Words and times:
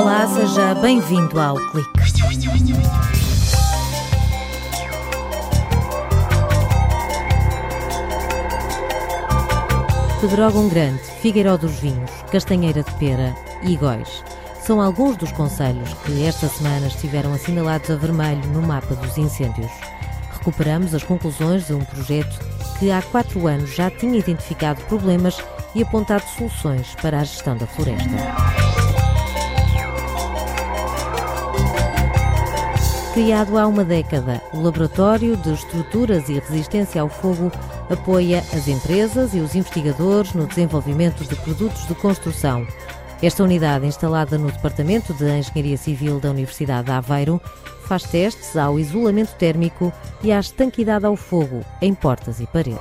Olá, 0.00 0.26
seja 0.26 0.74
bem-vindo 0.76 1.38
ao 1.38 1.56
Clique. 1.56 1.90
Pedrógão 10.22 10.70
Grande, 10.70 11.02
Figueiró 11.20 11.58
dos 11.58 11.72
Vinhos, 11.80 12.10
Castanheira 12.32 12.82
de 12.82 12.90
Pera 12.92 13.36
e 13.62 13.76
Góis 13.76 14.24
são 14.62 14.80
alguns 14.80 15.18
dos 15.18 15.32
conselhos 15.32 15.92
que 16.06 16.24
esta 16.24 16.48
semana 16.48 16.86
estiveram 16.86 17.34
assinalados 17.34 17.90
a 17.90 17.96
vermelho 17.96 18.46
no 18.54 18.62
mapa 18.62 18.94
dos 18.94 19.18
incêndios. 19.18 19.70
Recuperamos 20.32 20.94
as 20.94 21.02
conclusões 21.02 21.66
de 21.66 21.74
um 21.74 21.84
projeto 21.84 22.38
que 22.78 22.90
há 22.90 23.02
quatro 23.02 23.46
anos 23.46 23.74
já 23.74 23.90
tinha 23.90 24.18
identificado 24.18 24.82
problemas 24.84 25.36
e 25.74 25.82
apontado 25.82 26.24
soluções 26.38 26.94
para 27.02 27.20
a 27.20 27.24
gestão 27.24 27.54
da 27.54 27.66
floresta. 27.66 28.49
Criado 33.12 33.58
há 33.58 33.66
uma 33.66 33.84
década, 33.84 34.40
o 34.54 34.60
Laboratório 34.60 35.36
de 35.36 35.52
Estruturas 35.52 36.28
e 36.28 36.38
Resistência 36.38 37.02
ao 37.02 37.08
Fogo 37.08 37.50
apoia 37.90 38.38
as 38.38 38.68
empresas 38.68 39.34
e 39.34 39.40
os 39.40 39.56
investigadores 39.56 40.32
no 40.32 40.46
desenvolvimento 40.46 41.24
de 41.24 41.34
produtos 41.34 41.88
de 41.88 41.94
construção. 41.96 42.64
Esta 43.20 43.42
unidade, 43.42 43.84
instalada 43.84 44.38
no 44.38 44.52
Departamento 44.52 45.12
de 45.12 45.24
Engenharia 45.24 45.76
Civil 45.76 46.20
da 46.20 46.30
Universidade 46.30 46.86
de 46.86 46.92
Aveiro, 46.92 47.40
faz 47.84 48.04
testes 48.04 48.56
ao 48.56 48.78
isolamento 48.78 49.34
térmico 49.34 49.92
e 50.22 50.30
à 50.30 50.38
estanquidade 50.38 51.04
ao 51.04 51.16
fogo 51.16 51.64
em 51.82 51.92
portas 51.92 52.38
e 52.38 52.46
paredes. 52.46 52.78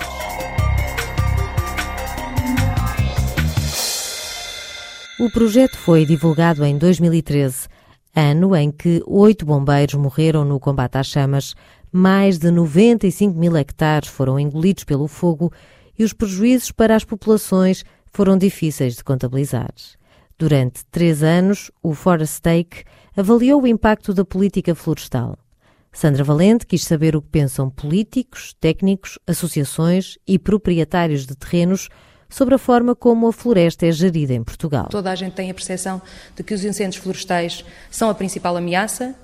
O 5.19 5.29
projeto 5.31 5.75
foi 5.75 6.05
divulgado 6.05 6.63
em 6.63 6.77
2013, 6.77 7.67
ano 8.19 8.55
em 8.55 8.71
que 8.71 9.01
oito 9.07 9.45
bombeiros 9.45 9.95
morreram 9.95 10.43
no 10.43 10.59
combate 10.59 10.97
às 10.97 11.07
chamas, 11.07 11.55
mais 11.91 12.37
de 12.37 12.51
95 12.51 13.37
mil 13.37 13.55
hectares 13.55 14.09
foram 14.09 14.39
engolidos 14.39 14.83
pelo 14.83 15.07
fogo 15.07 15.51
e 15.97 16.03
os 16.03 16.13
prejuízos 16.13 16.71
para 16.71 16.95
as 16.95 17.03
populações 17.03 17.83
foram 18.11 18.37
difíceis 18.37 18.95
de 18.95 19.03
contabilizar. 19.03 19.73
Durante 20.37 20.85
três 20.85 21.23
anos, 21.23 21.71
o 21.83 21.93
Forestake 21.93 22.83
avaliou 23.15 23.61
o 23.61 23.67
impacto 23.67 24.13
da 24.13 24.23
política 24.23 24.73
florestal. 24.73 25.37
Sandra 25.91 26.23
Valente 26.23 26.65
quis 26.65 26.83
saber 26.83 27.15
o 27.15 27.21
que 27.21 27.29
pensam 27.29 27.69
políticos, 27.69 28.55
técnicos, 28.59 29.17
associações 29.25 30.17
e 30.27 30.37
proprietários 30.37 31.25
de 31.25 31.35
terrenos 31.35 31.89
sobre 32.29 32.55
a 32.55 32.57
forma 32.57 32.95
como 32.95 33.27
a 33.27 33.33
floresta 33.33 33.85
é 33.85 33.91
gerida 33.91 34.33
em 34.33 34.43
Portugal. 34.43 34.87
Toda 34.89 35.11
a 35.11 35.15
gente 35.15 35.33
tem 35.33 35.49
a 35.49 35.53
percepção 35.53 36.01
de 36.35 36.43
que 36.43 36.53
os 36.53 36.63
incêndios 36.63 37.01
florestais 37.01 37.65
são 37.89 38.09
a 38.09 38.13
principal 38.13 38.55
ameaça, 38.55 39.15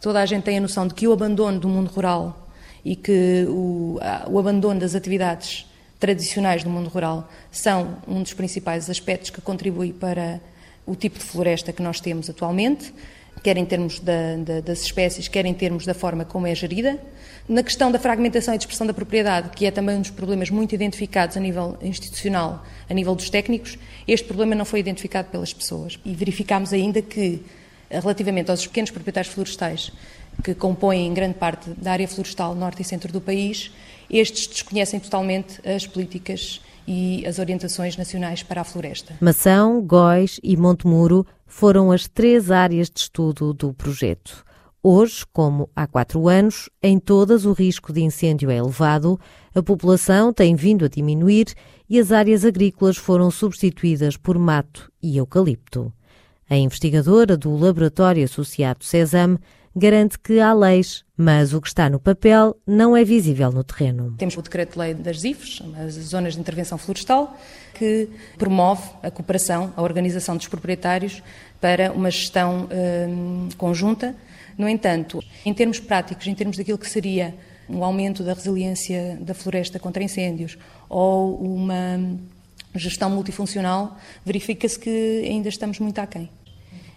toda 0.00 0.20
a 0.20 0.26
gente 0.26 0.44
tem 0.44 0.58
a 0.58 0.60
noção 0.60 0.86
de 0.86 0.94
que 0.94 1.06
o 1.06 1.12
abandono 1.12 1.60
do 1.60 1.68
mundo 1.68 1.88
rural 1.88 2.48
e 2.84 2.96
que 2.96 3.44
o, 3.48 3.98
o 4.28 4.38
abandono 4.38 4.80
das 4.80 4.94
atividades 4.94 5.66
tradicionais 6.00 6.62
do 6.62 6.70
mundo 6.70 6.88
rural 6.88 7.28
são 7.50 7.98
um 8.06 8.22
dos 8.22 8.32
principais 8.32 8.88
aspectos 8.88 9.30
que 9.30 9.40
contribui 9.40 9.92
para 9.92 10.40
o 10.86 10.94
tipo 10.94 11.18
de 11.18 11.24
floresta 11.24 11.72
que 11.72 11.82
nós 11.82 12.00
temos 12.00 12.30
atualmente, 12.30 12.94
quer 13.38 13.56
em 13.56 13.64
termos 13.64 14.00
da, 14.00 14.36
da, 14.36 14.60
das 14.60 14.82
espécies, 14.82 15.28
quer 15.28 15.46
em 15.46 15.54
termos 15.54 15.84
da 15.84 15.94
forma 15.94 16.24
como 16.24 16.46
é 16.46 16.54
gerida. 16.54 16.98
Na 17.48 17.62
questão 17.62 17.90
da 17.90 17.98
fragmentação 17.98 18.54
e 18.54 18.58
dispersão 18.58 18.86
da 18.86 18.92
propriedade, 18.92 19.50
que 19.50 19.64
é 19.64 19.70
também 19.70 19.96
um 19.96 20.00
dos 20.00 20.10
problemas 20.10 20.50
muito 20.50 20.74
identificados 20.74 21.36
a 21.36 21.40
nível 21.40 21.76
institucional, 21.80 22.64
a 22.88 22.94
nível 22.94 23.14
dos 23.14 23.30
técnicos, 23.30 23.78
este 24.06 24.26
problema 24.26 24.54
não 24.54 24.64
foi 24.64 24.80
identificado 24.80 25.28
pelas 25.28 25.52
pessoas. 25.52 25.98
E 26.04 26.14
verificámos 26.14 26.72
ainda 26.72 27.00
que, 27.00 27.42
relativamente 27.90 28.50
aos 28.50 28.66
pequenos 28.66 28.90
proprietários 28.90 29.32
florestais, 29.32 29.92
que 30.42 30.54
compõem 30.54 31.12
grande 31.14 31.34
parte 31.34 31.70
da 31.70 31.92
área 31.92 32.06
florestal 32.06 32.54
norte 32.54 32.82
e 32.82 32.84
centro 32.84 33.12
do 33.12 33.20
país, 33.20 33.70
estes 34.10 34.46
desconhecem 34.46 35.00
totalmente 35.00 35.60
as 35.68 35.86
políticas 35.86 36.60
e 36.90 37.26
as 37.26 37.38
orientações 37.38 37.98
nacionais 37.98 38.42
para 38.42 38.62
a 38.62 38.64
floresta. 38.64 39.14
Mação, 39.20 39.82
Góis 39.82 40.40
e 40.42 40.56
Montemuro 40.56 41.26
foram 41.46 41.92
as 41.92 42.08
três 42.08 42.50
áreas 42.50 42.88
de 42.88 43.00
estudo 43.00 43.52
do 43.52 43.74
projeto. 43.74 44.42
Hoje, 44.82 45.26
como 45.30 45.68
há 45.76 45.86
quatro 45.86 46.28
anos, 46.28 46.70
em 46.82 46.98
todas 46.98 47.44
o 47.44 47.52
risco 47.52 47.92
de 47.92 48.00
incêndio 48.00 48.50
é 48.50 48.56
elevado, 48.56 49.20
a 49.54 49.62
população 49.62 50.32
tem 50.32 50.56
vindo 50.56 50.86
a 50.86 50.88
diminuir 50.88 51.52
e 51.90 51.98
as 51.98 52.10
áreas 52.10 52.42
agrícolas 52.42 52.96
foram 52.96 53.30
substituídas 53.30 54.16
por 54.16 54.38
mato 54.38 54.90
e 55.02 55.18
eucalipto. 55.18 55.92
A 56.48 56.56
investigadora 56.56 57.36
do 57.36 57.54
Laboratório 57.54 58.24
Associado 58.24 58.82
CESAM 58.82 59.38
garante 59.74 60.18
que 60.18 60.40
há 60.40 60.52
leis, 60.52 61.04
mas 61.16 61.52
o 61.52 61.60
que 61.60 61.68
está 61.68 61.88
no 61.88 62.00
papel 62.00 62.56
não 62.66 62.96
é 62.96 63.04
visível 63.04 63.50
no 63.50 63.62
terreno. 63.62 64.14
Temos 64.18 64.36
o 64.36 64.42
Decreto-Lei 64.42 64.94
das 64.94 65.20
ZIFs, 65.20 65.62
as 65.84 65.94
Zonas 65.94 66.34
de 66.34 66.40
Intervenção 66.40 66.78
Florestal, 66.78 67.36
que 67.74 68.08
promove 68.36 68.90
a 69.02 69.10
cooperação, 69.10 69.72
a 69.76 69.82
organização 69.82 70.36
dos 70.36 70.48
proprietários 70.48 71.22
para 71.60 71.92
uma 71.92 72.10
gestão 72.10 72.68
hum, 72.70 73.48
conjunta. 73.56 74.14
No 74.56 74.68
entanto, 74.68 75.22
em 75.44 75.54
termos 75.54 75.78
práticos, 75.78 76.26
em 76.26 76.34
termos 76.34 76.56
daquilo 76.56 76.78
que 76.78 76.88
seria 76.88 77.34
um 77.68 77.84
aumento 77.84 78.22
da 78.22 78.32
resiliência 78.32 79.18
da 79.20 79.34
floresta 79.34 79.78
contra 79.78 80.02
incêndios 80.02 80.58
ou 80.88 81.36
uma 81.40 82.00
gestão 82.74 83.10
multifuncional, 83.10 83.96
verifica-se 84.24 84.78
que 84.78 85.22
ainda 85.24 85.48
estamos 85.48 85.78
muito 85.78 85.98
aquém. 85.98 86.30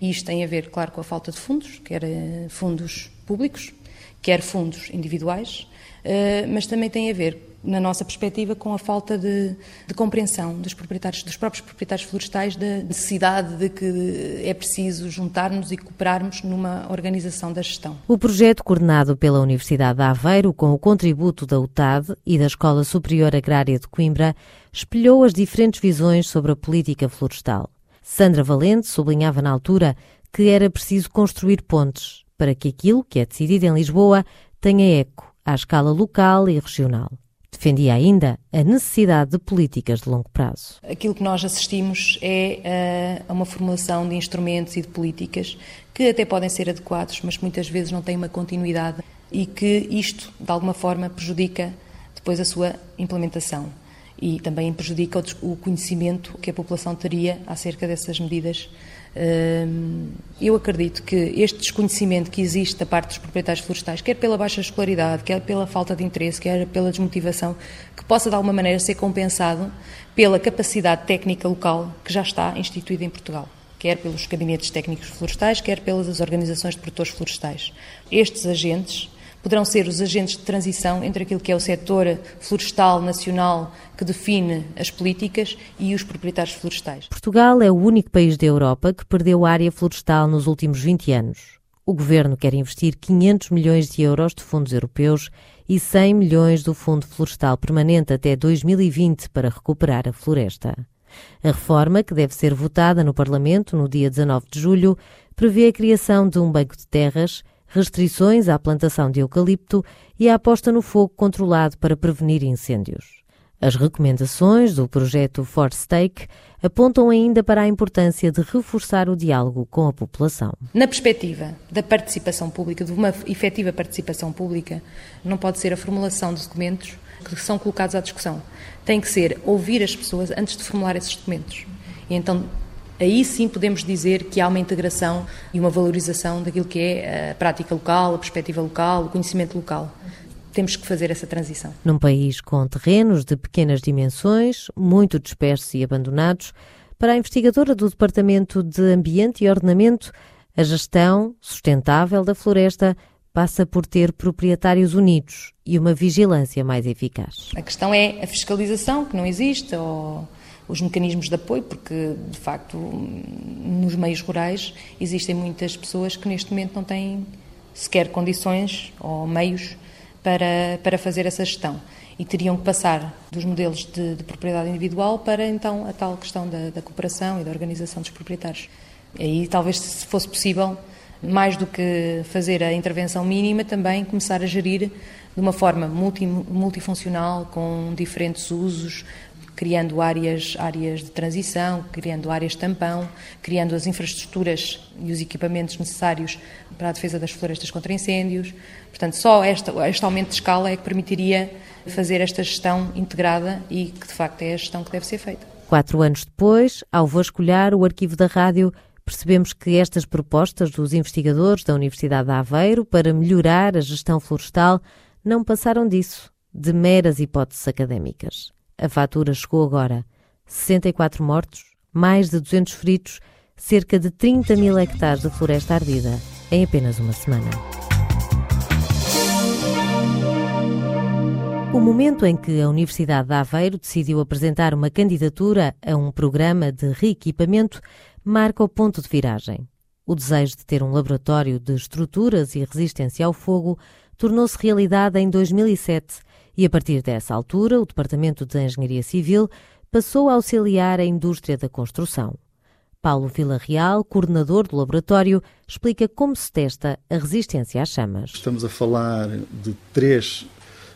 E 0.01 0.09
isto 0.09 0.25
tem 0.25 0.43
a 0.43 0.47
ver, 0.47 0.71
claro, 0.71 0.91
com 0.91 0.99
a 0.99 1.03
falta 1.03 1.31
de 1.31 1.37
fundos, 1.37 1.79
quer 1.85 2.03
eh, 2.03 2.47
fundos 2.49 3.11
públicos, 3.25 3.71
quer 4.19 4.41
fundos 4.41 4.89
individuais, 4.91 5.67
eh, 6.03 6.45
mas 6.47 6.65
também 6.65 6.89
tem 6.89 7.11
a 7.11 7.13
ver, 7.13 7.55
na 7.63 7.79
nossa 7.79 8.03
perspectiva, 8.03 8.55
com 8.55 8.73
a 8.73 8.79
falta 8.79 9.15
de, 9.17 9.55
de, 9.87 9.93
compreensão 9.93 10.55
dos 10.55 10.73
dos 10.73 11.37
próprios 11.37 11.61
proprietários 11.61 12.07
florestais, 12.07 12.55
da 12.55 12.77
necessidade 12.77 13.55
de 13.57 13.69
que 13.69 14.41
é 14.43 14.53
preciso 14.53 15.09
juntar-nos 15.09 15.71
e 15.71 15.77
cooperarmos 15.77 16.41
numa 16.41 16.87
organização 16.89 17.53
da 17.53 17.61
gestão. 17.61 17.95
O 18.07 18.17
projeto, 18.17 18.63
coordenado 18.63 19.15
pela 19.15 19.39
Universidade 19.39 19.97
de 19.97 20.03
Aveiro, 20.03 20.51
com 20.51 20.71
o 20.71 20.79
contributo 20.79 21.45
da 21.45 21.59
UTAD 21.59 22.15
e 22.25 22.39
da 22.39 22.47
Escola 22.47 22.83
Superior 22.83 23.35
Agrária 23.35 23.77
de 23.77 23.87
Coimbra, 23.87 24.35
espelhou 24.73 25.23
as 25.23 25.33
diferentes 25.33 25.79
visões 25.79 26.27
sobre 26.27 26.51
a 26.51 26.55
política 26.55 27.07
florestal. 27.07 27.69
Sandra 28.01 28.43
Valente 28.43 28.87
sublinhava 28.87 29.41
na 29.41 29.51
altura 29.51 29.95
que 30.33 30.49
era 30.49 30.69
preciso 30.69 31.09
construir 31.09 31.61
pontes 31.61 32.23
para 32.37 32.55
que 32.55 32.69
aquilo 32.69 33.03
que 33.03 33.19
é 33.19 33.25
decidido 33.25 33.65
em 33.65 33.73
Lisboa 33.73 34.25
tenha 34.59 35.01
eco 35.01 35.33
à 35.45 35.53
escala 35.53 35.91
local 35.91 36.49
e 36.49 36.57
regional. 36.57 37.11
Defendia 37.51 37.93
ainda 37.93 38.39
a 38.51 38.63
necessidade 38.63 39.31
de 39.31 39.37
políticas 39.37 40.01
de 40.01 40.09
longo 40.09 40.29
prazo. 40.31 40.79
Aquilo 40.89 41.13
que 41.13 41.21
nós 41.21 41.43
assistimos 41.45 42.17
é 42.21 42.59
eh, 42.63 43.21
a 43.27 43.33
uma 43.33 43.45
formulação 43.45 44.07
de 44.07 44.15
instrumentos 44.15 44.75
e 44.77 44.81
de 44.81 44.87
políticas 44.87 45.57
que 45.93 46.09
até 46.09 46.25
podem 46.25 46.49
ser 46.49 46.69
adequados, 46.69 47.21
mas 47.21 47.37
muitas 47.37 47.69
vezes 47.69 47.91
não 47.91 48.01
têm 48.01 48.15
uma 48.15 48.29
continuidade 48.29 49.03
e 49.31 49.45
que 49.45 49.87
isto, 49.91 50.31
de 50.39 50.51
alguma 50.51 50.73
forma, 50.73 51.09
prejudica 51.09 51.73
depois 52.15 52.39
a 52.39 52.45
sua 52.45 52.75
implementação 52.97 53.69
e 54.21 54.39
também 54.39 54.71
prejudica 54.71 55.23
o 55.41 55.55
conhecimento 55.55 56.37
que 56.37 56.51
a 56.51 56.53
população 56.53 56.93
teria 56.93 57.39
acerca 57.47 57.87
dessas 57.87 58.19
medidas. 58.19 58.69
Hum, 59.13 60.11
eu 60.39 60.55
acredito 60.55 61.03
que 61.03 61.15
este 61.15 61.57
desconhecimento 61.57 62.29
que 62.29 62.41
existe 62.41 62.77
da 62.77 62.85
parte 62.85 63.07
dos 63.07 63.17
proprietários 63.17 63.65
florestais, 63.65 63.99
quer 63.99 64.13
pela 64.13 64.37
baixa 64.37 64.61
escolaridade, 64.61 65.23
quer 65.23 65.41
pela 65.41 65.65
falta 65.65 65.95
de 65.95 66.03
interesse, 66.03 66.39
quer 66.39 66.67
pela 66.67 66.91
desmotivação, 66.91 67.55
que 67.97 68.05
possa 68.05 68.29
de 68.29 68.35
alguma 68.35 68.53
maneira 68.53 68.79
ser 68.79 68.95
compensado 68.95 69.71
pela 70.15 70.39
capacidade 70.39 71.05
técnica 71.07 71.47
local 71.47 71.93
que 72.05 72.13
já 72.13 72.21
está 72.21 72.57
instituída 72.57 73.03
em 73.03 73.09
Portugal 73.09 73.49
quer 73.81 73.97
pelos 73.97 74.27
gabinetes 74.27 74.69
técnicos 74.69 75.07
florestais, 75.07 75.59
quer 75.59 75.79
pelas 75.79 76.19
organizações 76.19 76.75
de 76.75 76.81
produtores 76.81 77.11
florestais. 77.11 77.73
Estes 78.11 78.45
agentes 78.45 79.09
poderão 79.41 79.65
ser 79.65 79.87
os 79.87 80.01
agentes 80.01 80.37
de 80.37 80.43
transição 80.43 81.03
entre 81.03 81.23
aquilo 81.23 81.39
que 81.39 81.51
é 81.51 81.55
o 81.55 81.59
setor 81.59 82.19
florestal 82.39 83.01
nacional 83.01 83.71
que 83.97 84.05
define 84.05 84.65
as 84.77 84.89
políticas 84.89 85.57
e 85.79 85.93
os 85.95 86.03
proprietários 86.03 86.55
florestais. 86.55 87.07
Portugal 87.07 87.61
é 87.61 87.71
o 87.71 87.75
único 87.75 88.09
país 88.09 88.37
da 88.37 88.45
Europa 88.45 88.93
que 88.93 89.05
perdeu 89.05 89.45
área 89.45 89.71
florestal 89.71 90.27
nos 90.27 90.47
últimos 90.47 90.79
20 90.79 91.11
anos. 91.11 91.59
O 91.85 91.93
governo 91.93 92.37
quer 92.37 92.53
investir 92.53 92.95
500 92.95 93.49
milhões 93.49 93.89
de 93.89 94.03
euros 94.03 94.33
de 94.35 94.43
fundos 94.43 94.71
europeus 94.71 95.29
e 95.67 95.79
100 95.79 96.13
milhões 96.13 96.63
do 96.63 96.73
Fundo 96.73 97.07
Florestal 97.07 97.57
Permanente 97.57 98.13
até 98.13 98.35
2020 98.35 99.29
para 99.29 99.49
recuperar 99.49 100.07
a 100.07 100.13
floresta. 100.13 100.75
A 101.43 101.47
reforma, 101.47 102.03
que 102.03 102.13
deve 102.13 102.33
ser 102.33 102.53
votada 102.53 103.03
no 103.03 103.13
Parlamento 103.13 103.75
no 103.75 103.89
dia 103.89 104.09
19 104.09 104.45
de 104.51 104.59
julho, 104.59 104.97
prevê 105.35 105.67
a 105.67 105.73
criação 105.73 106.29
de 106.29 106.39
um 106.39 106.51
banco 106.51 106.77
de 106.77 106.87
terras 106.87 107.43
restrições 107.73 108.49
à 108.49 108.59
plantação 108.59 109.09
de 109.09 109.21
eucalipto 109.21 109.83
e 110.19 110.29
a 110.29 110.35
aposta 110.35 110.71
no 110.71 110.81
fogo 110.81 111.13
controlado 111.15 111.77
para 111.77 111.95
prevenir 111.95 112.43
incêndios. 112.43 113.21
As 113.61 113.75
recomendações 113.75 114.73
do 114.73 114.87
projeto 114.87 115.45
Forstake 115.45 116.27
apontam 116.61 117.09
ainda 117.09 117.43
para 117.43 117.61
a 117.61 117.67
importância 117.67 118.31
de 118.31 118.41
reforçar 118.41 119.07
o 119.07 119.15
diálogo 119.15 119.67
com 119.69 119.87
a 119.87 119.93
população. 119.93 120.51
Na 120.73 120.87
perspectiva 120.87 121.55
da 121.71 121.83
participação 121.83 122.49
pública, 122.49 122.83
de 122.83 122.91
uma 122.91 123.09
efetiva 123.27 123.71
participação 123.71 124.33
pública, 124.33 124.81
não 125.23 125.37
pode 125.37 125.59
ser 125.59 125.71
a 125.71 125.77
formulação 125.77 126.33
de 126.33 126.41
documentos 126.43 126.97
que 127.23 127.35
são 127.35 127.59
colocados 127.59 127.95
à 127.95 128.01
discussão. 128.01 128.41
Tem 128.83 128.99
que 128.99 129.07
ser 129.07 129.39
ouvir 129.45 129.83
as 129.83 129.95
pessoas 129.95 130.31
antes 130.31 130.57
de 130.57 130.63
formular 130.63 130.95
esses 130.95 131.15
documentos. 131.15 131.65
E 132.09 132.15
então 132.15 132.43
aí 133.01 133.25
sim 133.25 133.47
podemos 133.47 133.83
dizer 133.83 134.25
que 134.25 134.39
há 134.39 134.47
uma 134.47 134.59
integração 134.59 135.25
e 135.53 135.59
uma 135.59 135.69
valorização 135.69 136.41
daquilo 136.41 136.65
que 136.65 136.79
é 136.79 137.31
a 137.31 137.35
prática 137.35 137.73
local, 137.73 138.15
a 138.15 138.17
perspectiva 138.17 138.61
local, 138.61 139.05
o 139.05 139.09
conhecimento 139.09 139.55
local. 139.55 139.91
Temos 140.53 140.75
que 140.75 140.85
fazer 140.85 141.09
essa 141.09 141.25
transição. 141.25 141.73
Num 141.83 141.97
país 141.97 142.41
com 142.41 142.67
terrenos 142.67 143.23
de 143.23 143.37
pequenas 143.37 143.81
dimensões, 143.81 144.67
muito 144.75 145.19
dispersos 145.19 145.73
e 145.73 145.83
abandonados, 145.83 146.53
para 146.99 147.13
a 147.13 147.17
investigadora 147.17 147.73
do 147.73 147.89
Departamento 147.89 148.61
de 148.61 148.81
Ambiente 148.93 149.43
e 149.43 149.49
Ordenamento, 149.49 150.11
a 150.55 150.63
gestão 150.63 151.33
sustentável 151.41 152.23
da 152.23 152.35
floresta 152.35 152.95
passa 153.33 153.65
por 153.65 153.85
ter 153.85 154.11
proprietários 154.11 154.93
unidos 154.93 155.53
e 155.65 155.79
uma 155.79 155.93
vigilância 155.93 156.63
mais 156.63 156.85
eficaz. 156.85 157.49
A 157.55 157.61
questão 157.61 157.93
é 157.93 158.21
a 158.21 158.27
fiscalização, 158.27 159.05
que 159.05 159.15
não 159.15 159.25
existe, 159.25 159.73
ou 159.75 160.27
os 160.71 160.79
mecanismos 160.79 161.27
de 161.27 161.35
apoio, 161.35 161.61
porque 161.61 162.15
de 162.29 162.37
facto 162.37 162.77
nos 162.77 163.93
meios 163.93 164.21
rurais 164.21 164.73
existem 165.01 165.35
muitas 165.35 165.75
pessoas 165.75 166.15
que 166.15 166.27
neste 166.29 166.49
momento 166.49 166.71
não 166.75 166.83
têm 166.83 167.27
sequer 167.73 168.07
condições 168.07 168.93
ou 168.97 169.27
meios 169.27 169.75
para, 170.23 170.79
para 170.81 170.97
fazer 170.97 171.25
essa 171.25 171.43
gestão 171.43 171.81
e 172.17 172.23
teriam 172.23 172.55
que 172.55 172.63
passar 172.63 173.13
dos 173.29 173.43
modelos 173.43 173.85
de, 173.85 174.15
de 174.15 174.23
propriedade 174.23 174.69
individual 174.69 175.19
para 175.19 175.45
então 175.45 175.85
a 175.85 175.91
tal 175.91 176.15
questão 176.15 176.47
da, 176.47 176.69
da 176.69 176.81
cooperação 176.81 177.41
e 177.41 177.43
da 177.43 177.51
organização 177.51 178.01
dos 178.01 178.11
proprietários. 178.11 178.69
Aí 179.19 179.47
talvez 179.47 179.77
se 179.77 180.05
fosse 180.05 180.27
possível 180.27 180.77
mais 181.21 181.57
do 181.57 181.67
que 181.67 182.21
fazer 182.25 182.63
a 182.63 182.71
intervenção 182.71 183.25
mínima, 183.25 183.65
também 183.65 184.05
começar 184.05 184.41
a 184.41 184.45
gerir 184.45 184.89
de 185.33 185.39
uma 185.39 185.53
forma 185.53 185.87
multi, 185.87 186.25
multifuncional, 186.25 187.45
com 187.51 187.93
diferentes 187.95 188.51
usos, 188.51 189.05
criando 189.55 190.01
áreas, 190.01 190.55
áreas 190.57 191.01
de 191.01 191.11
transição, 191.11 191.85
criando 191.91 192.31
áreas 192.31 192.55
tampão, 192.55 193.07
criando 193.41 193.75
as 193.75 193.85
infraestruturas 193.85 194.91
e 194.99 195.11
os 195.11 195.21
equipamentos 195.21 195.77
necessários 195.77 196.39
para 196.77 196.89
a 196.89 196.91
defesa 196.91 197.19
das 197.19 197.31
florestas 197.31 197.69
contra 197.69 197.93
incêndios. 197.93 198.53
Portanto, 198.89 199.13
só 199.13 199.43
esta, 199.43 199.71
este 199.87 200.03
aumento 200.03 200.29
de 200.29 200.35
escala 200.35 200.69
é 200.69 200.75
que 200.75 200.83
permitiria 200.83 201.51
fazer 201.87 202.21
esta 202.21 202.43
gestão 202.43 202.91
integrada 202.95 203.61
e 203.69 203.85
que, 203.85 204.07
de 204.07 204.13
facto, 204.13 204.41
é 204.41 204.53
a 204.53 204.57
gestão 204.57 204.83
que 204.83 204.91
deve 204.91 205.05
ser 205.05 205.17
feita. 205.17 205.45
Quatro 205.67 206.01
anos 206.01 206.25
depois, 206.25 206.83
ao 206.91 207.07
vasculhar 207.07 207.73
o 207.73 207.85
arquivo 207.85 208.15
da 208.15 208.27
rádio, 208.27 208.73
percebemos 209.05 209.53
que 209.53 209.77
estas 209.77 210.05
propostas 210.05 210.69
dos 210.71 210.93
investigadores 210.93 211.63
da 211.63 211.73
Universidade 211.73 212.27
de 212.27 212.33
Aveiro 212.33 212.85
para 212.85 213.13
melhorar 213.13 213.77
a 213.77 213.81
gestão 213.81 214.19
florestal 214.19 214.81
não 215.23 215.43
passaram 215.43 215.87
disso, 215.87 216.31
de 216.53 216.73
meras 216.73 217.19
hipóteses 217.19 217.67
académicas. 217.67 218.51
A 218.81 218.89
fatura 218.89 219.31
chegou 219.31 219.63
agora. 219.63 220.03
64 220.47 221.23
mortos, 221.23 221.63
mais 221.93 222.31
de 222.31 222.39
200 222.39 222.73
feridos, 222.73 223.19
cerca 223.55 223.99
de 223.99 224.09
30 224.09 224.55
mil 224.55 224.75
hectares 224.75 225.21
de 225.21 225.29
floresta 225.29 225.75
ardida 225.75 226.19
em 226.51 226.63
apenas 226.63 226.97
uma 226.97 227.13
semana. 227.13 227.47
O 231.71 231.79
momento 231.79 232.25
em 232.25 232.35
que 232.35 232.59
a 232.59 232.67
Universidade 232.67 233.27
de 233.27 233.35
Aveiro 233.35 233.77
decidiu 233.77 234.19
apresentar 234.19 234.73
uma 234.73 234.89
candidatura 234.89 235.75
a 235.85 235.95
um 235.95 236.11
programa 236.11 236.71
de 236.71 236.91
reequipamento 236.91 237.79
marca 238.25 238.63
o 238.63 238.67
ponto 238.67 238.99
de 238.99 239.07
viragem. 239.07 239.67
O 240.07 240.15
desejo 240.15 240.57
de 240.57 240.65
ter 240.65 240.81
um 240.81 240.91
laboratório 240.91 241.59
de 241.59 241.75
estruturas 241.75 242.55
e 242.55 242.65
resistência 242.65 243.27
ao 243.27 243.31
fogo 243.31 243.77
tornou-se 244.17 244.57
realidade 244.59 245.19
em 245.19 245.29
2007 245.29 246.21
e 246.57 246.65
a 246.65 246.69
partir 246.69 247.01
dessa 247.01 247.33
altura 247.33 247.79
o 247.79 247.85
Departamento 247.85 248.45
de 248.45 248.63
Engenharia 248.63 249.03
Civil 249.03 249.49
passou 249.91 250.29
a 250.29 250.33
auxiliar 250.33 250.99
a 250.99 251.05
indústria 251.05 251.57
da 251.57 251.67
construção. 251.67 252.37
Paulo 253.01 253.27
Villarreal, 253.27 254.03
coordenador 254.03 254.67
do 254.67 254.75
laboratório, 254.75 255.41
explica 255.67 256.07
como 256.07 256.35
se 256.35 256.51
testa 256.51 256.99
a 257.09 257.15
resistência 257.15 257.81
às 257.81 257.89
chamas. 257.89 258.31
Estamos 258.35 258.63
a 258.63 258.69
falar 258.69 259.27
de 259.51 259.75
três 259.91 260.45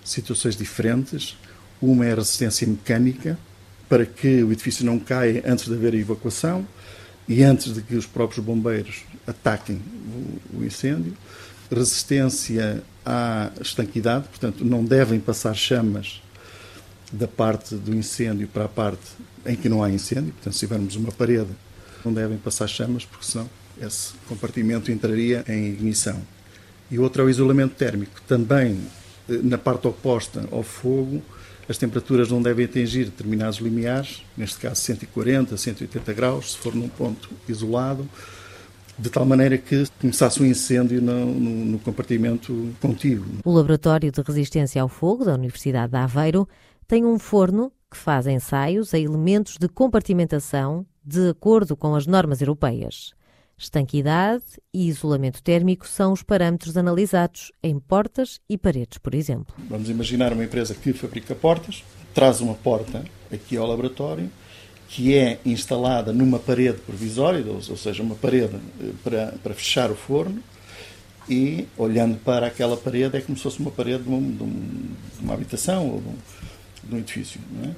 situações 0.04 0.56
diferentes. 0.56 1.36
Uma 1.81 2.06
é 2.06 2.12
a 2.12 2.16
resistência 2.16 2.68
mecânica, 2.68 3.38
para 3.90 4.06
que 4.06 4.44
o 4.44 4.51
edifício 4.51 4.86
não 4.86 5.00
caia 5.00 5.44
antes 5.46 5.66
de 5.66 5.74
haver 5.74 5.94
a 5.94 5.98
evacuação 5.98 6.66
e 7.28 7.44
antes 7.44 7.74
de 7.74 7.81
que 7.81 7.96
os 7.96 8.06
próprios 8.06 8.44
bombeiros 8.46 9.04
ataquem 9.25 9.81
o, 10.54 10.63
incêndio. 10.63 11.13
Resistência 11.75 12.81
à 13.06 13.51
estanquidade, 13.60 14.30
portanto, 14.30 14.63
não 14.63 14.83
devem 14.83 15.19
passar 15.19 15.54
chamas 15.54 16.22
da 17.12 17.27
parte 17.27 17.75
do 17.75 17.94
incêndio 17.94 18.48
para 18.48 18.63
a 18.63 18.69
parte 18.69 19.04
em 19.45 19.57
que 19.57 19.68
não 19.68 19.83
há 19.83 19.92
incêndio. 19.92 20.31
Portanto, 20.31 20.54
se 20.54 20.60
tivermos 20.60 20.95
uma 20.95 21.12
parede, 21.12 21.50
não 22.04 22.13
devem 22.13 22.38
passar 22.38 22.68
chamas, 22.68 23.04
porque 23.04 23.25
senão 23.25 23.50
esse 23.81 24.13
compartimento 24.30 24.89
entraria 24.89 25.44
em 25.50 25.68
ignição. 25.68 26.22
E 26.89 26.98
outro 26.98 27.24
é 27.24 27.25
o 27.25 27.30
isolamento 27.30 27.75
térmico. 27.75 28.22
Também 28.25 28.80
eh, 29.30 29.39
na 29.44 29.57
parte 29.57 29.86
oposta 29.86 30.48
ao 30.51 30.63
fogo, 30.63 31.22
as 31.68 31.77
temperaturas 31.77 32.30
não 32.30 32.42
devem 32.42 32.66
atingir 32.66 33.06
determinados 33.06 33.60
limiares, 33.60 34.24
neste 34.38 34.60
caso 34.60 34.80
140, 34.81 35.57
180 35.57 36.13
graus, 36.13 36.54
se 36.54 36.57
for 36.57 36.74
num 36.74 36.88
ponto 36.88 37.30
isolado, 37.50 38.07
de 38.98 39.10
tal 39.10 39.26
maneira 39.26 39.58
que 39.58 39.86
começasse 40.00 40.42
um 40.42 40.46
incêndio 40.46 41.02
no, 41.02 41.26
no, 41.26 41.66
no 41.66 41.80
compartimento 41.80 42.74
contíguo. 42.82 43.26
O 43.44 43.52
Laboratório 43.52 44.12
de 44.12 44.22
Resistência 44.22 44.82
ao 44.82 44.88
Fogo 44.88 45.26
da 45.26 45.34
Universidade 45.34 45.92
de 45.92 45.98
Aveiro 45.98 46.48
tem 46.88 47.06
um 47.06 47.20
forno 47.20 47.72
que 47.90 47.98
faz 47.98 48.28
ensaios 48.28 48.94
a 48.94 49.00
elementos 49.00 49.58
de 49.58 49.68
compartimentação 49.68 50.86
de 51.04 51.30
acordo 51.30 51.76
com 51.76 51.96
as 51.96 52.08
normas 52.08 52.42
europeias. 52.42 53.14
Estanquidade 53.58 54.44
e 54.74 54.88
isolamento 54.88 55.42
térmico 55.42 55.88
são 55.88 56.12
os 56.12 56.22
parâmetros 56.22 56.76
analisados 56.76 57.54
em 57.64 57.80
portas 57.80 58.40
e 58.50 58.58
paredes, 58.58 58.98
por 58.98 59.16
exemplo. 59.16 59.56
Vamos 59.70 59.90
imaginar 59.90 60.34
uma 60.34 60.44
empresa 60.44 60.76
que 60.76 60.92
fabrica 60.92 61.34
portas, 61.34 61.84
traz 62.14 62.42
uma 62.42 62.54
porta 62.54 63.06
aqui 63.32 63.56
ao 63.56 63.66
laboratório 63.66 64.30
que 64.88 65.16
é 65.16 65.40
instalada 65.46 66.14
numa 66.14 66.40
parede 66.40 66.80
provisória, 66.80 67.44
ou 67.46 67.78
seja, 67.78 68.04
uma 68.04 68.16
parede 68.16 68.56
eh, 68.82 68.92
para, 69.04 69.34
para 69.44 69.54
fechar 69.54 69.92
o 69.92 69.96
forno, 69.96 70.42
e 71.27 71.68
olhando 71.77 72.18
para 72.18 72.48
aquela 72.48 72.77
parede 72.77 73.18
é 73.18 73.22
como 73.22 73.36
se 73.36 73.44
fosse 73.44 73.60
uma 73.60 73.72
parede 73.72 74.04
de, 74.04 74.10
um, 74.10 74.32
de, 74.32 74.44
um, 74.44 74.50
de 75.18 75.24
uma 75.24 75.34
habitação 75.34 75.89
ou 75.89 76.00
de 76.00 76.08
um, 76.08 76.15
de 76.84 76.96
um 76.96 76.98
edifício. 77.00 77.42
É? 77.63 77.70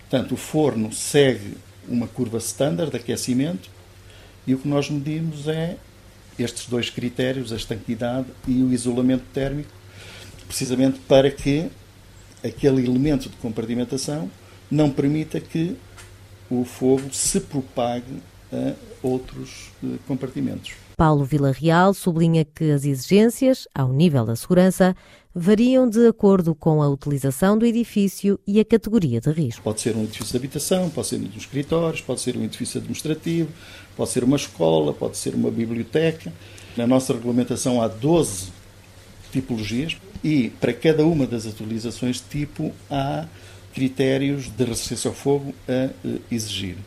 Portanto, 0.00 0.32
o 0.32 0.36
forno 0.36 0.92
segue 0.92 1.56
uma 1.88 2.08
curva 2.08 2.38
standard 2.38 2.90
de 2.90 2.96
aquecimento 2.96 3.70
e 4.46 4.54
o 4.54 4.58
que 4.58 4.68
nós 4.68 4.90
medimos 4.90 5.46
é 5.46 5.76
estes 6.38 6.66
dois 6.66 6.90
critérios, 6.90 7.52
a 7.52 7.56
estanquidade 7.56 8.26
e 8.46 8.62
o 8.62 8.72
isolamento 8.72 9.24
térmico, 9.32 9.70
precisamente 10.46 10.98
para 11.08 11.30
que 11.30 11.68
aquele 12.44 12.84
elemento 12.84 13.28
de 13.28 13.36
compartimentação 13.36 14.30
não 14.70 14.90
permita 14.90 15.40
que 15.40 15.76
o 16.50 16.64
fogo 16.64 17.12
se 17.12 17.40
propague 17.40 18.22
a 18.52 18.74
outros 19.02 19.70
eh, 19.82 19.96
compartimentos. 20.06 20.72
Paulo 20.96 21.24
Villarreal 21.24 21.92
sublinha 21.92 22.44
que 22.44 22.70
as 22.70 22.84
exigências, 22.84 23.68
ao 23.74 23.92
nível 23.92 24.24
da 24.24 24.34
segurança, 24.34 24.96
variam 25.34 25.86
de 25.86 26.06
acordo 26.06 26.54
com 26.54 26.82
a 26.82 26.88
utilização 26.88 27.58
do 27.58 27.66
edifício 27.66 28.40
e 28.46 28.58
a 28.58 28.64
categoria 28.64 29.20
de 29.20 29.30
risco. 29.30 29.62
Pode 29.62 29.82
ser 29.82 29.94
um 29.94 30.04
edifício 30.04 30.32
de 30.32 30.38
habitação, 30.38 30.88
pode 30.88 31.08
ser 31.08 31.16
um 31.16 31.28
escritórios, 31.36 32.00
pode 32.00 32.20
ser 32.22 32.36
um 32.38 32.42
edifício 32.42 32.78
administrativo, 32.78 33.50
pode 33.94 34.10
ser 34.10 34.24
uma 34.24 34.36
escola, 34.36 34.94
pode 34.94 35.18
ser 35.18 35.34
uma 35.34 35.50
biblioteca. 35.50 36.32
Na 36.74 36.86
nossa 36.86 37.12
regulamentação 37.12 37.82
há 37.82 37.88
12 37.88 38.50
tipologias 39.30 39.98
e 40.24 40.48
para 40.48 40.72
cada 40.72 41.04
uma 41.04 41.26
das 41.26 41.46
atualizações 41.46 42.16
de 42.16 42.22
tipo 42.22 42.72
há 42.90 43.26
critérios 43.76 44.48
de 44.48 44.64
resistência 44.64 45.10
ao 45.10 45.14
fogo 45.14 45.54
a 45.68 45.72
eh, 45.72 45.90
exigir. 46.30 46.78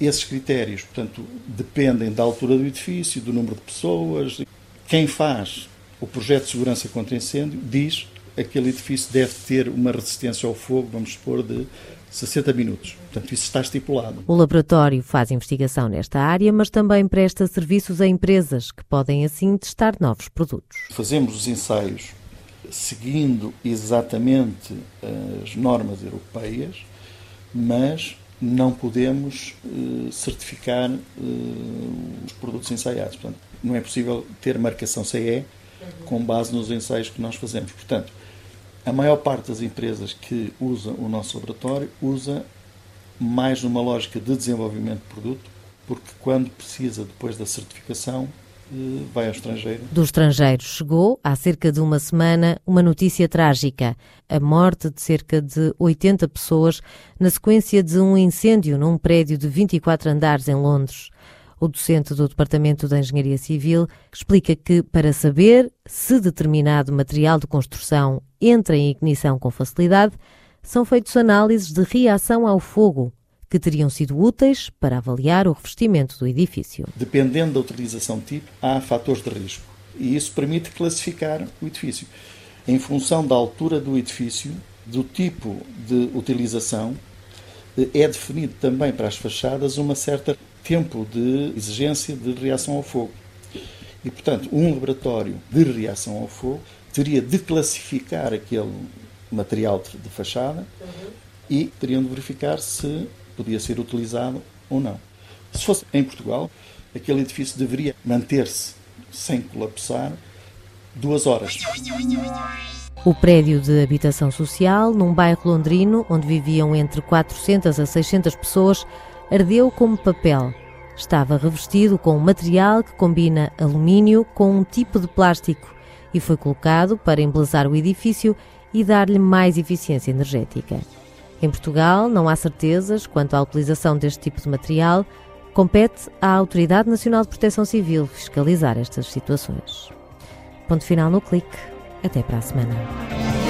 Esses 0.00 0.22
critérios, 0.22 0.82
portanto, 0.82 1.24
dependem 1.44 2.12
da 2.12 2.22
altura 2.22 2.56
do 2.56 2.64
edifício, 2.64 3.20
do 3.20 3.32
número 3.32 3.56
de 3.56 3.62
pessoas. 3.62 4.40
Quem 4.86 5.08
faz 5.08 5.68
o 6.00 6.06
projeto 6.06 6.44
de 6.44 6.50
segurança 6.52 6.88
contra 6.88 7.16
incêndio 7.16 7.58
diz 7.60 8.06
que 8.36 8.42
aquele 8.42 8.68
edifício 8.68 9.12
deve 9.12 9.32
ter 9.44 9.68
uma 9.68 9.90
resistência 9.90 10.48
ao 10.48 10.54
fogo, 10.54 10.88
vamos 10.92 11.14
supor, 11.14 11.42
de 11.42 11.66
60 12.12 12.52
minutos. 12.52 12.96
Portanto, 13.10 13.34
isso 13.34 13.42
está 13.42 13.60
estipulado. 13.60 14.22
O 14.28 14.36
laboratório 14.36 15.02
faz 15.02 15.32
investigação 15.32 15.88
nesta 15.88 16.20
área, 16.20 16.52
mas 16.52 16.70
também 16.70 17.08
presta 17.08 17.44
serviços 17.48 18.00
a 18.00 18.06
empresas 18.06 18.70
que 18.70 18.84
podem, 18.84 19.24
assim, 19.24 19.56
testar 19.58 19.96
novos 19.98 20.28
produtos. 20.28 20.78
Fazemos 20.92 21.34
os 21.34 21.48
ensaios 21.48 22.12
seguindo 22.70 23.52
exatamente 23.64 24.74
as 25.42 25.54
normas 25.56 26.02
europeias, 26.02 26.84
mas 27.54 28.16
não 28.40 28.72
podemos 28.72 29.54
uh, 29.64 30.12
certificar 30.12 30.90
uh, 30.90 31.00
os 32.26 32.32
produtos 32.32 32.70
ensaiados. 32.70 33.16
Portanto, 33.16 33.38
não 33.62 33.74
é 33.74 33.80
possível 33.80 34.26
ter 34.40 34.58
marcação 34.58 35.04
CE 35.04 35.44
com 36.04 36.22
base 36.22 36.54
nos 36.54 36.70
ensaios 36.70 37.08
que 37.08 37.20
nós 37.20 37.36
fazemos. 37.36 37.72
Portanto, 37.72 38.12
a 38.84 38.92
maior 38.92 39.16
parte 39.16 39.48
das 39.48 39.62
empresas 39.62 40.12
que 40.12 40.52
usam 40.60 40.94
o 40.98 41.08
nosso 41.08 41.38
laboratório 41.38 41.90
usa 42.02 42.44
mais 43.18 43.62
numa 43.62 43.80
lógica 43.80 44.20
de 44.20 44.36
desenvolvimento 44.36 45.00
de 45.00 45.14
produto, 45.14 45.50
porque 45.86 46.10
quando 46.20 46.50
precisa 46.50 47.04
depois 47.04 47.36
da 47.36 47.46
certificação, 47.46 48.28
eh, 48.28 48.43
vai 49.12 49.26
ao 49.26 49.32
estrangeiro. 49.32 49.82
Do 49.92 50.02
estrangeiro 50.02 50.62
chegou, 50.62 51.18
há 51.22 51.34
cerca 51.36 51.70
de 51.70 51.80
uma 51.80 51.98
semana, 51.98 52.60
uma 52.66 52.82
notícia 52.82 53.28
trágica: 53.28 53.96
a 54.28 54.40
morte 54.40 54.90
de 54.90 55.00
cerca 55.00 55.40
de 55.40 55.74
80 55.78 56.28
pessoas 56.28 56.80
na 57.18 57.30
sequência 57.30 57.82
de 57.82 57.98
um 57.98 58.16
incêndio 58.16 58.78
num 58.78 58.98
prédio 58.98 59.38
de 59.38 59.48
24 59.48 60.10
andares 60.10 60.48
em 60.48 60.54
Londres. 60.54 61.10
O 61.60 61.68
docente 61.68 62.14
do 62.14 62.28
Departamento 62.28 62.88
de 62.88 62.98
Engenharia 62.98 63.38
Civil 63.38 63.86
explica 64.12 64.54
que, 64.56 64.82
para 64.82 65.12
saber 65.12 65.72
se 65.86 66.20
determinado 66.20 66.92
material 66.92 67.38
de 67.38 67.46
construção 67.46 68.22
entra 68.40 68.76
em 68.76 68.90
ignição 68.90 69.38
com 69.38 69.50
facilidade, 69.50 70.14
são 70.62 70.84
feitos 70.84 71.16
análises 71.16 71.72
de 71.72 71.82
reação 71.82 72.46
ao 72.46 72.58
fogo 72.58 73.12
que 73.54 73.60
teriam 73.60 73.88
sido 73.88 74.18
úteis 74.18 74.68
para 74.80 74.98
avaliar 74.98 75.46
o 75.46 75.52
revestimento 75.52 76.18
do 76.18 76.26
edifício. 76.26 76.88
Dependendo 76.96 77.52
da 77.52 77.60
utilização 77.60 78.18
tipo, 78.18 78.50
há 78.60 78.80
fatores 78.80 79.22
de 79.22 79.30
risco 79.30 79.62
e 79.96 80.16
isso 80.16 80.32
permite 80.32 80.70
classificar 80.70 81.46
o 81.62 81.66
edifício. 81.68 82.04
Em 82.66 82.80
função 82.80 83.24
da 83.24 83.36
altura 83.36 83.78
do 83.78 83.96
edifício, 83.96 84.50
do 84.84 85.04
tipo 85.04 85.56
de 85.86 86.10
utilização, 86.14 86.96
é 87.78 88.08
definido 88.08 88.54
também 88.60 88.90
para 88.90 89.06
as 89.06 89.14
fachadas 89.14 89.78
uma 89.78 89.94
certa 89.94 90.36
tempo 90.64 91.06
de 91.12 91.52
exigência 91.56 92.16
de 92.16 92.32
reação 92.32 92.74
ao 92.74 92.82
fogo. 92.82 93.12
E, 94.04 94.10
portanto, 94.10 94.48
um 94.50 94.74
laboratório 94.74 95.40
de 95.48 95.62
reação 95.62 96.16
ao 96.16 96.26
fogo 96.26 96.60
teria 96.92 97.22
de 97.22 97.38
classificar 97.38 98.34
aquele 98.34 98.72
material 99.30 99.80
de 99.80 100.08
fachada 100.08 100.66
e 101.48 101.66
teriam 101.78 102.02
de 102.02 102.08
verificar 102.08 102.58
se 102.58 103.06
podia 103.36 103.60
ser 103.60 103.78
utilizado 103.78 104.42
ou 104.68 104.80
não. 104.80 104.98
Se 105.52 105.64
fosse 105.64 105.84
em 105.92 106.02
Portugal, 106.02 106.50
aquele 106.94 107.20
edifício 107.20 107.58
deveria 107.58 107.94
manter-se 108.04 108.74
sem 109.12 109.40
colapsar 109.40 110.12
duas 110.94 111.26
horas. 111.26 111.58
O 113.04 113.14
prédio 113.14 113.60
de 113.60 113.82
habitação 113.82 114.30
social, 114.30 114.92
num 114.92 115.12
bairro 115.12 115.40
londrino 115.44 116.06
onde 116.08 116.26
viviam 116.26 116.74
entre 116.74 117.00
400 117.02 117.78
a 117.78 117.86
600 117.86 118.34
pessoas, 118.34 118.86
ardeu 119.30 119.70
como 119.70 119.96
papel. 119.96 120.54
Estava 120.96 121.36
revestido 121.36 121.98
com 121.98 122.16
um 122.16 122.20
material 122.20 122.82
que 122.82 122.94
combina 122.94 123.52
alumínio 123.58 124.24
com 124.24 124.50
um 124.50 124.64
tipo 124.64 124.98
de 124.98 125.08
plástico 125.08 125.74
e 126.14 126.20
foi 126.20 126.36
colocado 126.36 126.96
para 126.96 127.20
embelezar 127.20 127.66
o 127.66 127.74
edifício 127.74 128.36
e 128.72 128.84
dar-lhe 128.84 129.18
mais 129.18 129.58
eficiência 129.58 130.10
energética. 130.10 130.80
Em 131.42 131.50
Portugal, 131.50 132.08
não 132.08 132.28
há 132.28 132.36
certezas 132.36 133.06
quanto 133.06 133.34
à 133.34 133.42
utilização 133.42 133.96
deste 133.96 134.20
tipo 134.20 134.40
de 134.40 134.48
material. 134.48 135.04
Compete 135.52 136.10
à 136.20 136.34
Autoridade 136.34 136.88
Nacional 136.88 137.22
de 137.22 137.28
Proteção 137.28 137.64
Civil 137.64 138.06
fiscalizar 138.06 138.78
estas 138.78 139.06
situações. 139.06 139.90
Ponto 140.68 140.84
final 140.84 141.10
no 141.10 141.20
clique. 141.20 141.58
Até 142.02 142.22
para 142.22 142.38
a 142.38 142.42
semana. 142.42 143.43